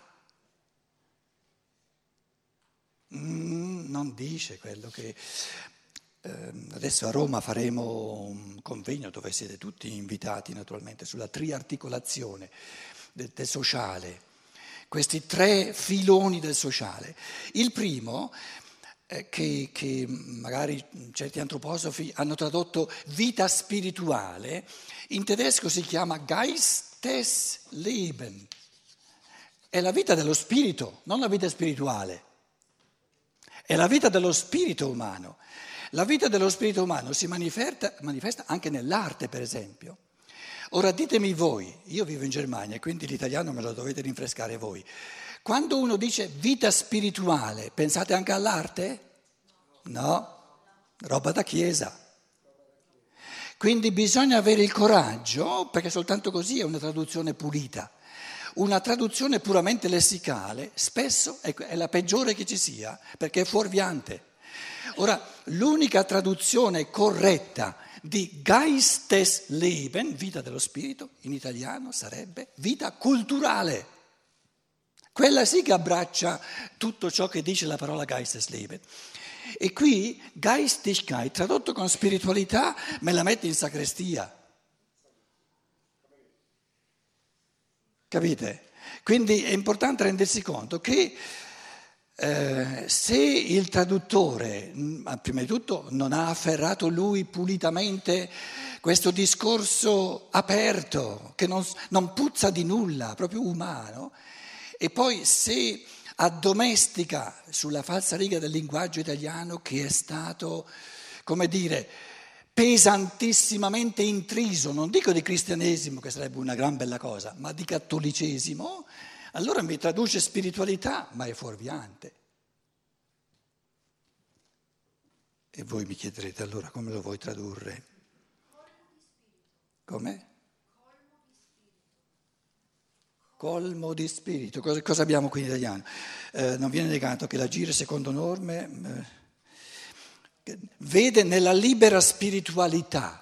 Mm, 3.15 3.89
non 3.89 4.13
dice 4.13 4.57
quello 4.57 4.89
che... 4.89 5.15
Eh, 6.25 6.53
adesso 6.71 7.05
a 7.05 7.11
Roma 7.11 7.41
faremo 7.41 8.21
un 8.21 8.61
convegno 8.61 9.09
dove 9.09 9.33
siete 9.33 9.57
tutti 9.57 9.93
invitati 9.93 10.53
naturalmente 10.53 11.03
sulla 11.03 11.27
triarticolazione 11.27 12.49
del, 13.11 13.29
del 13.33 13.45
sociale, 13.45 14.21
questi 14.87 15.25
tre 15.25 15.73
filoni 15.73 16.39
del 16.39 16.55
sociale. 16.55 17.13
Il 17.53 17.73
primo 17.73 18.31
che, 19.05 19.69
che, 19.71 20.05
magari 20.07 20.83
certi 21.11 21.39
antroposofi 21.39 22.11
hanno 22.15 22.33
tradotto 22.35 22.91
vita 23.07 23.47
spirituale, 23.47 24.67
in 25.09 25.23
tedesco 25.23 25.69
si 25.69 25.81
chiama 25.81 26.23
Geistesleben. 26.23 28.47
È 29.69 29.79
la 29.81 29.91
vita 29.91 30.15
dello 30.15 30.33
spirito, 30.33 31.01
non 31.03 31.19
la 31.19 31.27
vita 31.27 31.47
spirituale. 31.49 32.23
È 33.65 33.75
la 33.75 33.87
vita 33.87 34.09
dello 34.09 34.31
spirito 34.31 34.89
umano. 34.89 35.37
La 35.91 36.05
vita 36.05 36.27
dello 36.27 36.49
spirito 36.49 36.81
umano 36.83 37.13
si 37.13 37.27
manifesta, 37.27 37.93
manifesta 38.01 38.43
anche 38.47 38.69
nell'arte, 38.69 39.29
per 39.29 39.41
esempio. 39.41 39.97
Ora 40.71 40.91
ditemi 40.91 41.33
voi, 41.33 41.73
io 41.85 42.03
vivo 42.03 42.23
in 42.23 42.31
Germania, 42.31 42.79
quindi 42.79 43.05
l'italiano 43.05 43.51
me 43.51 43.61
lo 43.61 43.73
dovete 43.73 44.01
rinfrescare 44.01 44.57
voi. 44.57 44.83
Quando 45.43 45.77
uno 45.77 45.97
dice 45.97 46.27
vita 46.27 46.71
spirituale, 46.71 47.69
pensate 47.73 48.13
anche 48.13 48.31
all'arte? 48.31 48.99
No, 49.83 50.37
roba 50.99 51.33
da 51.33 51.43
chiesa. 51.43 51.99
Quindi 53.57 53.91
bisogna 53.91 54.37
avere 54.37 54.63
il 54.63 54.71
coraggio, 54.71 55.67
perché 55.69 55.89
soltanto 55.89 56.31
così 56.31 56.61
è 56.61 56.63
una 56.63 56.79
traduzione 56.79 57.33
pulita. 57.33 57.91
Una 58.53 58.79
traduzione 58.79 59.41
puramente 59.41 59.89
lessicale 59.89 60.71
spesso 60.75 61.39
è 61.41 61.75
la 61.75 61.89
peggiore 61.89 62.33
che 62.35 62.45
ci 62.45 62.57
sia 62.57 62.97
perché 63.17 63.41
è 63.41 63.45
fuorviante. 63.45 64.35
Ora, 64.95 65.21
l'unica 65.45 66.05
traduzione 66.05 66.89
corretta 66.89 67.75
di 68.01 68.41
Geistesleben, 68.41 70.15
vita 70.15 70.39
dello 70.39 70.59
spirito, 70.59 71.09
in 71.21 71.33
italiano 71.33 71.91
sarebbe 71.91 72.51
vita 72.55 72.93
culturale. 72.93 73.87
Quella 75.13 75.45
sì 75.45 75.61
che 75.61 75.73
abbraccia 75.73 76.41
tutto 76.75 77.11
ciò 77.11 77.27
che 77.27 77.43
dice 77.43 77.67
la 77.67 77.77
parola 77.77 78.03
Geistesleben. 78.03 78.79
E 79.59 79.71
qui 79.71 80.19
Geistigkeit, 80.33 81.31
tradotto 81.31 81.71
con 81.71 81.87
spiritualità, 81.87 82.75
me 83.01 83.11
la 83.11 83.21
mette 83.21 83.45
in 83.45 83.53
sacrestia. 83.53 84.35
Capite? 88.07 88.71
Quindi 89.03 89.43
è 89.43 89.51
importante 89.51 90.03
rendersi 90.03 90.41
conto 90.41 90.81
che 90.81 91.15
eh, 92.15 92.85
se 92.87 93.15
il 93.15 93.69
traduttore, 93.69 94.71
mm, 94.75 95.07
prima 95.21 95.41
di 95.41 95.47
tutto, 95.47 95.87
non 95.89 96.11
ha 96.11 96.29
afferrato 96.29 96.87
lui 96.87 97.23
pulitamente 97.25 98.29
questo 98.81 99.11
discorso 99.11 100.29
aperto, 100.31 101.33
che 101.35 101.45
non, 101.45 101.63
non 101.89 102.13
puzza 102.13 102.49
di 102.49 102.63
nulla, 102.63 103.13
proprio 103.15 103.45
umano, 103.45 104.11
e 104.83 104.89
poi 104.89 105.23
se 105.23 105.81
addomestica 106.15 107.41
sulla 107.49 107.81
falsa 107.81 108.17
riga 108.17 108.37
del 108.37 108.51
linguaggio 108.51 108.99
italiano 108.99 109.61
che 109.61 109.85
è 109.85 109.87
stato, 109.87 110.67
come 111.23 111.47
dire, 111.47 111.87
pesantissimamente 112.51 114.01
intriso, 114.01 114.73
non 114.73 114.89
dico 114.89 115.13
di 115.13 115.21
cristianesimo, 115.21 116.01
che 116.01 116.11
sarebbe 116.11 116.37
una 116.37 116.53
gran 116.53 116.75
bella 116.75 116.97
cosa, 116.97 117.33
ma 117.37 117.53
di 117.53 117.63
cattolicesimo, 117.63 118.85
allora 119.31 119.61
mi 119.61 119.77
traduce 119.77 120.19
spiritualità, 120.19 121.07
ma 121.13 121.27
è 121.27 121.33
fuorviante. 121.33 122.15
E 125.49 125.63
voi 125.63 125.85
mi 125.85 125.95
chiederete 125.95 126.43
allora 126.43 126.69
come 126.71 126.91
lo 126.91 127.01
vuoi 127.01 127.17
tradurre? 127.17 127.85
Come? 129.85 130.32
Colmo 133.43 133.93
di 133.93 134.07
spirito. 134.07 134.61
Cosa, 134.61 134.81
cosa 134.81 135.01
abbiamo 135.01 135.27
qui 135.27 135.41
in 135.41 135.47
italiano? 135.47 135.83
Eh, 136.31 136.55
non 136.57 136.69
viene 136.69 136.87
negato 136.87 137.27
che 137.27 137.35
l'agire 137.35 137.73
secondo 137.73 138.09
norme 138.09 139.05
eh, 140.45 140.59
vede 140.77 141.23
nella 141.23 141.51
libera 141.51 141.99
spiritualità 141.99 143.21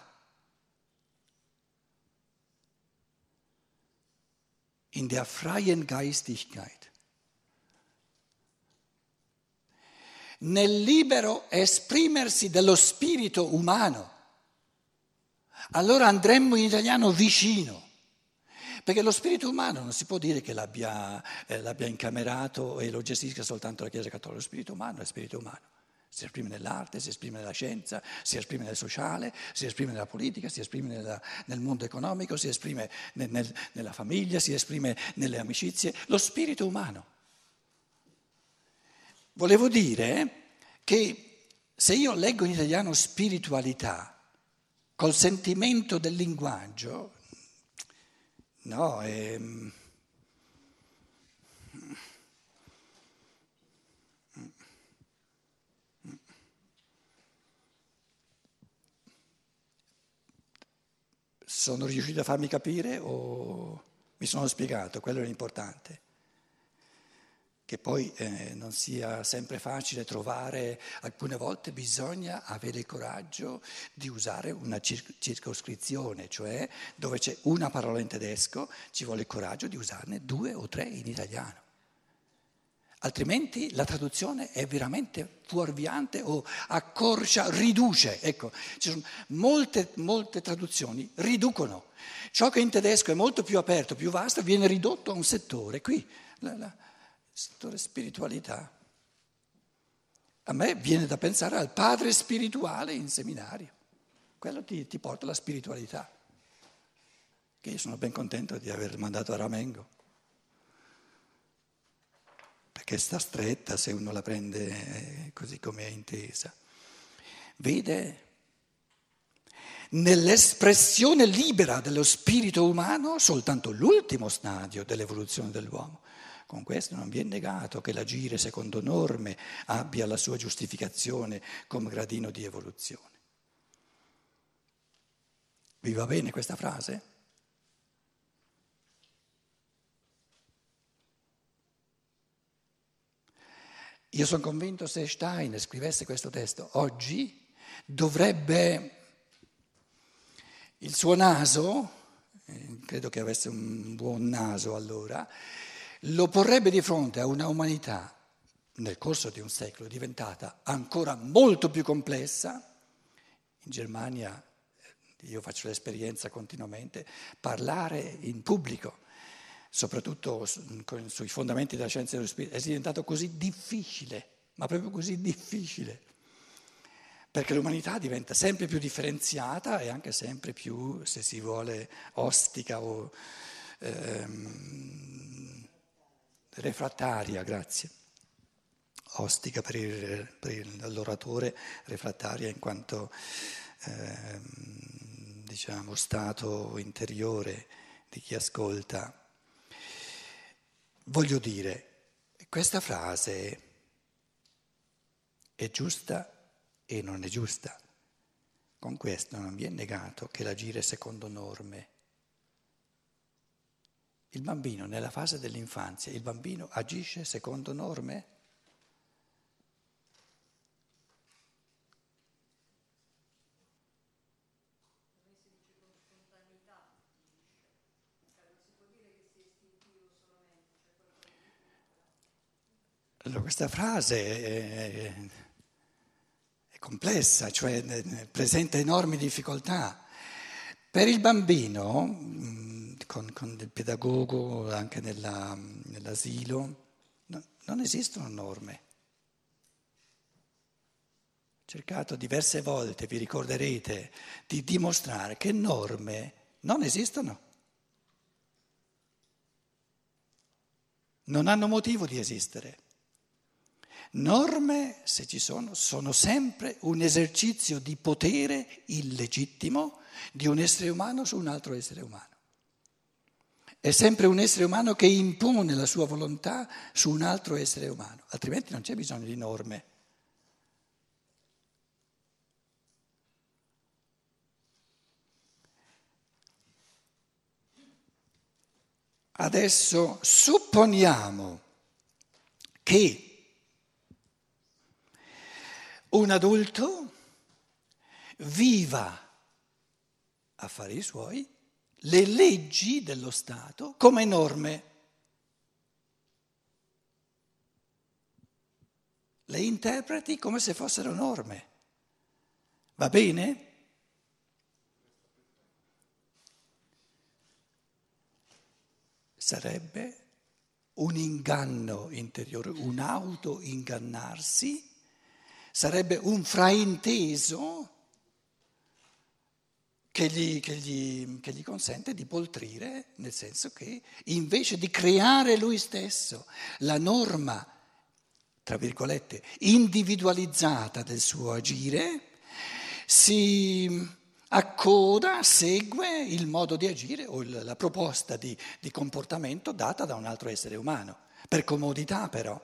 in 4.89 5.07
der 5.07 5.25
freien 5.25 5.85
Geistigkeit. 5.85 6.91
Nel 10.41 10.83
libero 10.83 11.49
esprimersi 11.49 12.51
dello 12.51 12.75
spirito 12.75 13.55
umano. 13.55 14.11
Allora 15.71 16.05
andremmo 16.05 16.55
in 16.55 16.65
italiano 16.65 17.09
vicino, 17.09 17.89
perché 18.83 19.01
lo 19.01 19.11
spirito 19.11 19.49
umano 19.49 19.81
non 19.81 19.93
si 19.93 20.05
può 20.05 20.17
dire 20.17 20.41
che 20.41 20.53
l'abbia, 20.53 21.21
eh, 21.45 21.61
l'abbia 21.61 21.87
incamerato 21.87 22.79
e 22.79 22.89
lo 22.89 23.01
gestisca 23.01 23.43
soltanto 23.43 23.83
la 23.83 23.89
Chiesa 23.89 24.09
Cattolica, 24.09 24.39
lo 24.39 24.43
spirito 24.43 24.73
umano 24.73 25.01
è 25.01 25.05
spirito 25.05 25.37
umano. 25.37 25.59
Si 26.13 26.25
esprime 26.25 26.49
nell'arte, 26.49 26.99
si 26.99 27.07
esprime 27.07 27.39
nella 27.39 27.51
scienza, 27.51 28.01
si 28.21 28.35
esprime 28.35 28.65
nel 28.65 28.75
sociale, 28.75 29.33
si 29.53 29.65
esprime 29.65 29.93
nella 29.93 30.05
politica, 30.05 30.49
si 30.49 30.59
esprime 30.59 30.95
nella, 30.95 31.21
nel 31.45 31.61
mondo 31.61 31.85
economico, 31.85 32.35
si 32.35 32.49
esprime 32.49 32.89
nel, 33.13 33.29
nel, 33.29 33.53
nella 33.73 33.93
famiglia, 33.93 34.39
si 34.39 34.51
esprime 34.51 34.97
nelle 35.15 35.37
amicizie, 35.37 35.93
lo 36.07 36.17
spirito 36.17 36.67
umano. 36.67 37.05
Volevo 39.33 39.69
dire 39.69 40.41
che 40.83 41.45
se 41.73 41.95
io 41.95 42.13
leggo 42.13 42.43
in 42.43 42.51
italiano 42.51 42.93
spiritualità 42.93 44.21
col 44.95 45.13
sentimento 45.13 45.97
del 45.97 46.15
linguaggio, 46.15 47.13
no, 48.63 49.01
è 49.01 49.39
Sono 61.43 61.85
riuscito 61.85 62.21
a 62.21 62.23
farmi 62.23 62.47
capire 62.47 62.97
o 62.97 63.83
mi 64.17 64.25
sono 64.25 64.47
spiegato? 64.47 64.99
Quello 64.99 65.19
è 65.19 65.25
l'importante. 65.25 66.10
Che 67.71 67.77
poi 67.77 68.11
eh, 68.17 68.51
non 68.53 68.73
sia 68.73 69.23
sempre 69.23 69.57
facile 69.57 70.03
trovare, 70.03 70.77
alcune 71.03 71.37
volte 71.37 71.71
bisogna 71.71 72.43
avere 72.43 72.79
il 72.79 72.85
coraggio 72.85 73.61
di 73.93 74.09
usare 74.09 74.51
una 74.51 74.81
circoscrizione, 74.81 76.27
cioè 76.27 76.67
dove 76.95 77.17
c'è 77.17 77.33
una 77.43 77.69
parola 77.69 78.01
in 78.01 78.07
tedesco 78.07 78.69
ci 78.91 79.05
vuole 79.05 79.21
il 79.21 79.27
coraggio 79.27 79.69
di 79.69 79.77
usarne 79.77 80.25
due 80.25 80.53
o 80.53 80.67
tre 80.67 80.83
in 80.83 81.07
italiano. 81.07 81.55
Altrimenti 82.99 83.73
la 83.73 83.85
traduzione 83.85 84.51
è 84.51 84.67
veramente 84.67 85.39
fuorviante 85.45 86.21
o 86.21 86.43
accorcia, 86.67 87.49
riduce. 87.51 88.19
Ecco, 88.19 88.51
ci 88.79 88.89
sono 88.89 89.03
molte, 89.27 89.91
molte 89.93 90.41
traduzioni 90.41 91.09
riducono. 91.15 91.85
Ciò 92.31 92.49
che 92.49 92.59
in 92.59 92.69
tedesco 92.69 93.11
è 93.11 93.15
molto 93.15 93.43
più 93.43 93.57
aperto, 93.57 93.95
più 93.95 94.09
vasto, 94.09 94.41
viene 94.41 94.67
ridotto 94.67 95.11
a 95.11 95.13
un 95.13 95.23
settore. 95.23 95.79
Qui, 95.79 96.05
la, 96.39 96.57
la, 96.57 96.75
settore 97.41 97.77
spiritualità. 97.77 98.71
A 100.43 100.53
me 100.53 100.75
viene 100.75 101.07
da 101.07 101.17
pensare 101.17 101.57
al 101.57 101.71
padre 101.71 102.11
spirituale 102.13 102.93
in 102.93 103.09
seminario. 103.09 103.69
Quello 104.37 104.63
ti, 104.63 104.85
ti 104.87 104.99
porta 104.99 105.25
alla 105.25 105.33
spiritualità. 105.33 106.09
Che 107.59 107.69
io 107.69 107.77
sono 107.77 107.97
ben 107.97 108.11
contento 108.11 108.57
di 108.57 108.69
aver 108.69 108.97
mandato 108.97 109.33
a 109.33 109.37
Ramengo 109.37 109.99
perché 112.71 112.97
sta 112.97 113.19
stretta 113.19 113.77
se 113.77 113.91
uno 113.91 114.11
la 114.11 114.21
prende 114.21 114.67
eh, 114.67 115.31
così 115.33 115.59
come 115.59 115.85
è 115.85 115.89
intesa. 115.89 116.53
Vede 117.57 118.29
nell'espressione 119.91 121.25
libera 121.25 121.79
dello 121.79 122.03
spirito 122.03 122.67
umano 122.67 123.19
soltanto 123.19 123.71
l'ultimo 123.71 124.29
stadio 124.29 124.83
dell'evoluzione 124.83 125.51
dell'uomo. 125.51 126.00
Con 126.51 126.63
questo 126.63 126.97
non 126.97 127.07
viene 127.07 127.29
negato 127.29 127.79
che 127.79 127.93
l'agire 127.93 128.37
secondo 128.37 128.81
norme 128.81 129.37
abbia 129.67 130.05
la 130.05 130.17
sua 130.17 130.35
giustificazione 130.35 131.41
come 131.65 131.89
gradino 131.89 132.29
di 132.29 132.43
evoluzione. 132.43 133.19
Vi 135.79 135.93
va 135.93 136.05
bene 136.05 136.29
questa 136.29 136.57
frase? 136.57 137.01
Io 144.09 144.25
sono 144.25 144.41
convinto 144.41 144.87
se 144.87 145.07
Stein 145.07 145.57
scrivesse 145.57 146.03
questo 146.03 146.29
testo 146.29 146.71
oggi 146.73 147.47
dovrebbe 147.85 148.97
il 150.79 150.93
suo 150.93 151.15
naso, 151.15 151.91
eh, 152.43 152.79
credo 152.85 153.07
che 153.07 153.21
avesse 153.21 153.47
un 153.47 153.95
buon 153.95 154.27
naso 154.27 154.75
allora, 154.75 155.25
lo 156.05 156.27
porrebbe 156.27 156.69
di 156.69 156.81
fronte 156.81 157.19
a 157.19 157.25
una 157.25 157.47
umanità 157.47 158.15
nel 158.75 158.97
corso 158.97 159.29
di 159.29 159.39
un 159.39 159.49
secolo 159.49 159.87
diventata 159.87 160.61
ancora 160.63 161.15
molto 161.15 161.69
più 161.69 161.83
complessa. 161.83 162.75
In 163.63 163.71
Germania, 163.71 164.43
io 165.21 165.41
faccio 165.41 165.67
l'esperienza 165.67 166.29
continuamente, 166.29 167.05
parlare 167.39 168.17
in 168.21 168.41
pubblico 168.41 168.99
soprattutto 169.73 170.45
sui 171.07 171.29
fondamenti 171.29 171.77
della 171.77 171.87
scienza 171.87 172.17
dello 172.17 172.27
spirito, 172.27 172.57
è 172.57 172.59
diventato 172.59 173.05
così 173.05 173.37
difficile, 173.37 174.27
ma 174.55 174.67
proprio 174.67 174.89
così 174.89 175.21
difficile, 175.21 175.97
perché 177.31 177.53
l'umanità 177.53 177.97
diventa 177.97 178.33
sempre 178.33 178.67
più 178.67 178.79
differenziata 178.79 179.79
e 179.79 179.87
anche 179.87 180.11
sempre 180.11 180.51
più, 180.51 181.05
se 181.05 181.23
si 181.23 181.39
vuole, 181.39 181.89
ostica 182.15 182.81
o 182.81 183.13
ehm, 183.79 185.69
refrattaria, 186.55 187.43
grazie. 187.43 187.89
Ostica 189.15 189.61
per, 189.61 189.75
il, 189.75 190.37
per 190.39 190.91
l'oratore, 190.91 191.55
refrattaria 191.85 192.47
in 192.47 192.59
quanto 192.59 193.11
ehm, 193.85 195.43
diciamo, 195.43 195.95
stato 195.95 196.77
interiore 196.77 197.67
di 198.09 198.21
chi 198.21 198.35
ascolta. 198.35 199.13
Voglio 201.05 201.39
dire, 201.39 201.87
questa 202.47 202.79
frase 202.79 203.61
è 205.55 205.69
giusta 205.69 206.29
e 206.85 207.01
non 207.01 207.23
è 207.23 207.27
giusta. 207.27 207.77
Con 208.79 208.97
questo 208.97 209.37
non 209.37 209.55
viene 209.55 209.75
negato 209.75 210.27
che 210.27 210.43
l'agire 210.43 210.81
secondo 210.81 211.27
norme. 211.27 211.90
Il 214.33 214.43
bambino 214.43 214.85
nella 214.85 215.09
fase 215.09 215.39
dell'infanzia, 215.39 216.11
il 216.13 216.21
bambino 216.21 216.69
agisce 216.71 217.25
secondo 217.25 217.73
norme? 217.73 218.25
Allora, 233.23 233.41
questa 233.41 233.67
frase 233.67 235.13
è, 236.69 236.79
complessa, 236.79 237.51
cioè 237.51 237.83
presenta 238.31 238.77
enormi 238.77 239.17
difficoltà. 239.17 240.03
Per 240.89 241.07
il 241.07 241.19
bambino, 241.19 242.07
mm, 242.07 242.70
con, 243.11 243.29
con 243.33 243.57
il 243.59 243.69
pedagogo, 243.69 244.71
anche 244.71 245.01
nella, 245.01 245.53
nell'asilo, 245.53 246.75
no, 247.25 247.43
non 247.65 247.81
esistono 247.81 248.29
norme. 248.29 248.81
Ho 251.59 251.65
cercato 251.65 252.15
diverse 252.15 252.61
volte, 252.61 253.07
vi 253.07 253.17
ricorderete, 253.17 254.11
di 254.47 254.63
dimostrare 254.63 255.35
che 255.35 255.51
norme 255.51 256.33
non 256.61 256.83
esistono. 256.83 257.39
Non 261.25 261.47
hanno 261.47 261.67
motivo 261.67 262.05
di 262.05 262.17
esistere. 262.17 262.77
Norme, 264.11 265.01
se 265.03 265.27
ci 265.27 265.39
sono, 265.39 265.73
sono 265.73 266.13
sempre 266.13 266.77
un 266.81 267.01
esercizio 267.01 267.79
di 267.79 267.97
potere 267.97 268.83
illegittimo 268.85 269.99
di 270.31 270.47
un 270.47 270.59
essere 270.59 270.87
umano 270.87 271.25
su 271.25 271.37
un 271.37 271.47
altro 271.47 271.73
essere 271.73 271.99
umano. 271.99 272.30
È 273.81 273.89
sempre 273.89 274.27
un 274.27 274.37
essere 274.37 274.65
umano 274.65 274.93
che 274.93 275.07
impone 275.07 275.73
la 275.73 275.87
sua 275.87 276.05
volontà 276.05 276.69
su 276.93 277.09
un 277.09 277.23
altro 277.23 277.55
essere 277.55 277.87
umano, 277.87 278.21
altrimenti 278.27 278.73
non 278.73 278.81
c'è 278.81 278.93
bisogno 278.93 279.25
di 279.25 279.35
norme. 279.35 279.85
Adesso 289.31 290.19
supponiamo 290.21 291.61
che 292.83 293.55
un 296.09 296.29
adulto 296.29 297.13
viva 298.37 299.19
affari 300.57 301.01
suoi 301.01 301.59
le 302.05 302.25
leggi 302.25 303.03
dello 303.03 303.29
Stato 303.29 303.95
come 303.97 304.25
norme. 304.25 304.83
Le 309.45 309.59
interpreti 309.59 310.39
come 310.39 310.59
se 310.59 310.73
fossero 310.73 311.13
norme. 311.13 311.69
Va 312.95 313.09
bene? 313.09 313.69
Sarebbe 319.35 320.17
un 320.93 321.15
inganno 321.15 322.09
interiore, 322.11 322.69
un 322.69 322.99
auto-ingannarsi, 322.99 324.89
sarebbe 325.71 326.15
un 326.15 326.43
frainteso 326.43 328.00
che 330.11 330.27
gli, 330.27 330.59
che, 330.59 330.75
gli, 330.75 331.39
che 331.39 331.53
gli, 331.53 331.63
consente 331.63 332.13
di 332.13 332.25
poltrire, 332.25 333.13
nel 333.15 333.31
senso 333.31 333.69
che 333.69 334.01
invece 334.25 334.77
di 334.77 334.89
creare 334.89 335.55
lui 335.57 335.77
stesso 335.77 336.45
la 336.79 336.97
norma, 336.97 337.65
tra 338.61 338.77
virgolette, 338.77 339.41
individualizzata 339.59 341.01
del 341.01 341.21
suo 341.21 341.53
agire, 341.53 342.21
si 343.05 344.19
accoda, 344.49 345.43
segue 345.43 346.23
il 346.23 346.45
modo 346.45 346.75
di 346.75 346.87
agire 346.87 347.25
o 347.25 347.41
la 347.43 347.75
proposta 347.77 348.35
di, 348.35 348.55
di 348.81 348.91
comportamento 348.91 349.71
data 349.71 350.03
da 350.03 350.15
un 350.15 350.25
altro 350.25 350.49
essere 350.49 350.75
umano, 350.75 351.17
per 351.47 351.63
comodità 351.63 352.27
però. 352.27 352.59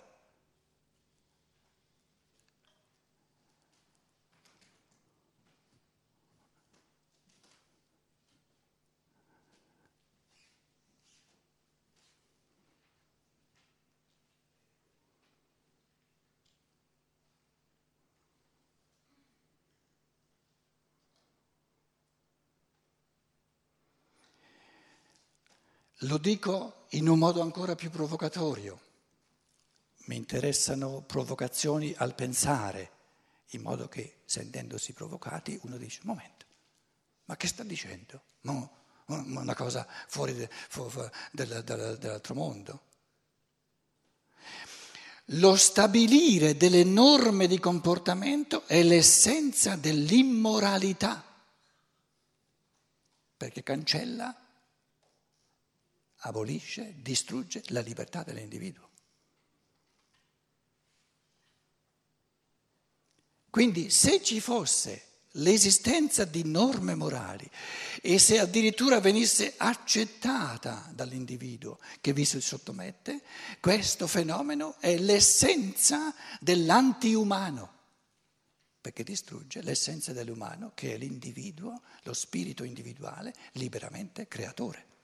Lo 26.02 26.18
dico 26.20 26.86
in 26.90 27.08
un 27.08 27.18
modo 27.18 27.42
ancora 27.42 27.76
più 27.76 27.90
provocatorio. 27.90 28.80
Mi 30.06 30.16
interessano 30.16 31.02
provocazioni 31.02 31.94
al 31.98 32.14
pensare, 32.14 32.92
in 33.52 33.62
modo 33.62 33.88
che 33.88 34.20
sentendosi 34.26 34.94
provocati 34.94 35.60
uno 35.64 35.78
dice, 35.78 36.02
momento, 36.04 36.46
ma 37.26 37.36
che 37.36 37.48
sta 37.48 37.64
dicendo? 37.64 38.22
No, 38.42 38.72
una 39.08 39.56
cosa 39.56 39.88
fuori, 40.08 40.34
de, 40.34 40.50
fuori 40.52 41.10
del, 41.32 41.64
del, 41.64 41.98
dell'altro 41.98 42.36
mondo. 42.36 42.82
Lo 45.32 45.58
stabilire 45.58 46.56
delle 46.56 46.84
norme 46.84 47.48
di 47.48 47.60
comportamento 47.60 48.66
è 48.66 48.82
l'essenza 48.84 49.76
dell'immoralità, 49.76 51.22
perché 53.36 53.64
cancella 53.64 54.47
abolisce, 56.22 56.96
distrugge 56.98 57.64
la 57.68 57.82
libertà 57.82 58.24
dell'individuo. 58.24 58.90
Quindi 63.50 63.90
se 63.90 64.22
ci 64.22 64.40
fosse 64.40 65.04
l'esistenza 65.38 66.26
di 66.26 66.44
norme 66.44 66.96
morali 66.96 67.50
e 68.02 68.20
se 68.20 68.40
addirittura 68.40 69.00
venisse 69.00 69.54
accettata 69.58 70.90
dall'individuo 70.94 71.80
che 72.02 72.14
vi 72.14 72.26
si 72.26 72.40
sottomette, 72.42 73.22
questo 73.60 74.08
fenomeno 74.08 74.78
è 74.80 74.98
l'essenza 74.98 76.14
dell'antiumano, 76.40 77.74
perché 78.80 79.04
distrugge 79.04 79.62
l'essenza 79.62 80.14
dell'umano 80.14 80.72
che 80.74 80.94
è 80.94 80.98
l'individuo, 80.98 81.82
lo 82.04 82.14
spirito 82.14 82.64
individuale 82.64 83.34
liberamente 83.54 84.28
creatore. 84.28 84.97